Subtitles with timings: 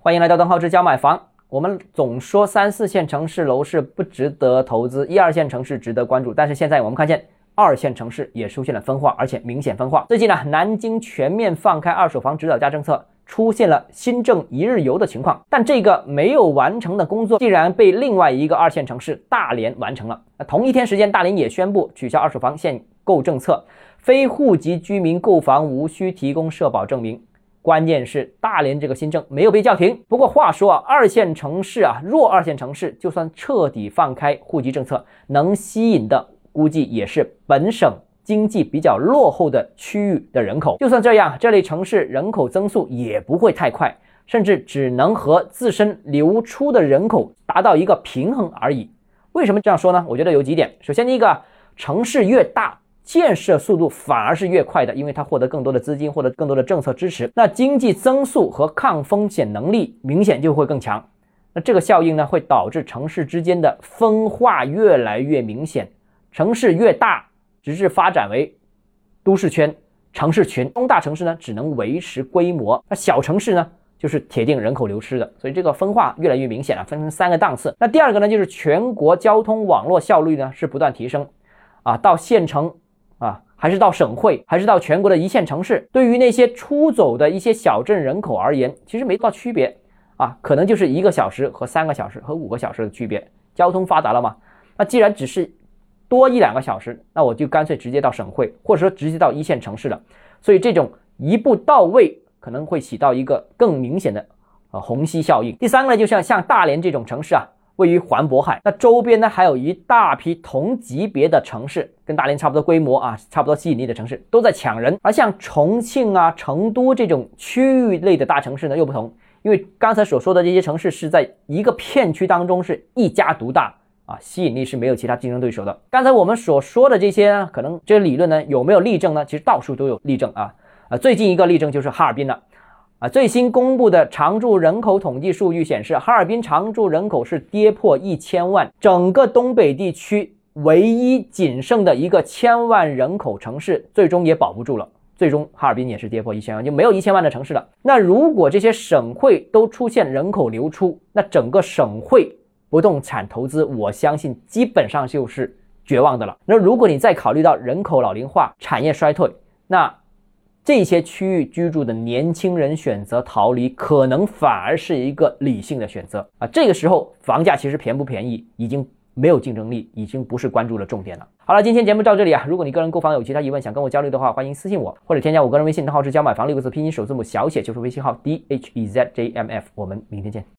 [0.00, 1.20] 欢迎来到邓浩之教买房。
[1.48, 6.32] 我们总说三四线城市楼市不值得投资，一二线城市值得关注。
[6.32, 10.06] 但是现在我们看见二线城市也出现了分化，而且明显分化。
[10.08, 15.44] 最近呢，南京全面放开二手房指导价政策，出现了新政一日游的情况。
[15.50, 20.22] 但这个没有完成的工作，竟然被另外一个二线城市大连完成了。
[20.38, 23.64] 那同一天时间，大连也宣布取消二手房限购政策，
[23.96, 27.20] 非户籍居民购房无需提供社保证明。
[27.68, 30.02] 关键是大连这个新政没有被叫停。
[30.08, 37.92] 不过话说啊，二线城市啊，弱二线城市，就算彻底放开户籍政策，能吸引的估计也是本省
[38.24, 40.78] 经济比较落后的区域的人口。
[40.80, 43.94] 就算这样，这类城市人口增速也不会太快，
[44.26, 48.90] 甚至只能和自身流出的人口达到一个平衡而已。
[49.32, 50.02] 为什么这样说呢？
[50.08, 50.74] 我觉得有几点。
[50.80, 51.38] 首先，第一个，
[51.76, 52.78] 城市越大。
[53.08, 61.02] 建设速度反而是越快的，因为它获得更多的资金，获得更多的政策支持，那经济增速和抗风险能力明显就会更强。
[61.54, 65.88] 那这个效应呢，会导致城市之间的分化越来越明显。
[66.30, 67.24] 城市越大，
[67.62, 68.54] 直至发展为
[69.24, 69.74] 都市圈、
[70.12, 70.70] 城市群。
[70.74, 73.66] 中大城市呢，只能维持规模；那小城市呢，
[73.96, 75.32] 就是铁定人口流失的。
[75.38, 77.74] 所以这个分化越来越明显了，分成三个档次。
[77.80, 81.26] 那第二个呢，就是全国交通网络效率呢是不断提升，
[81.84, 82.70] 啊，到县城。
[83.60, 89.76] 还是到省会，还是到全国的一线城市，对于那些出走的一些小镇人口而言，其实没多大区别
[90.16, 93.28] 啊，可能就是一个小时和三个小时和五个小时的区别。
[93.56, 94.36] 交通发达了嘛？
[94.76, 95.52] 那既然只是
[96.08, 100.00] 多一两个小时，那我就干脆直接到省会，或者说直接到一线城市了。
[100.40, 104.24] 所以这种一步到位，可能会起到一个更明显的
[104.70, 105.56] 呃虹吸效应。
[105.56, 107.44] 第三个呢，就像像大连这种城市啊。
[107.78, 114.98] 位于环渤海，那周边呢还有一大批同级别的城市，跟大连差不多规模啊，差不多吸引力的城市都在抢人。
[115.00, 119.12] 而像重庆啊、成都这种区域类的大城市呢又不同，
[119.42, 123.72] 因为刚才所说的这些城市是在一个片区当中是一家独大
[124.06, 125.80] 啊，吸引力是没有其他竞争对手的。
[125.88, 129.24] 刚才我们所说的这些呢，可能这些理论呢有没有例证呢？
[129.24, 130.52] 其实到处都有例证啊
[130.88, 132.42] 啊，最近一个例证就是哈尔滨了。
[133.00, 144.88] 啊，最新公布的常住人口统计数据显示，哈尔滨常住人口是跌破一千万，整个东北地区唯一仅剩的一个千万人口城市，最终也保不住了。
[145.14, 147.64] 最终，哈尔滨也是跌破一千万，就没有一千万的城市了。
[147.82, 152.36] 那如果这些省会都出现人口流出，那整个省会
[152.68, 156.36] 不动产投资，我相信基本上就是绝望的了。
[156.44, 159.30] 那如果你再考虑到人口老龄化、产业衰退，
[159.68, 159.94] 那。
[160.68, 166.46] 这些区域居住的年轻人选择逃离，可能反而是一个理性的选择啊！
[166.48, 171.26] 这个时候房价其实便不便宜，已经没有竞争力，已经不是关注的重点了。
[171.38, 172.44] 好了，今天节目到这里啊！
[172.46, 179.70] 如果你个人购房有其他疑问，想跟我交流的话，欢迎私信我，或者添加我个人微信，账号是教买房六个字拼音首字母小写就是微信号 d h e z j m f。
[179.74, 180.44] 我们明天见。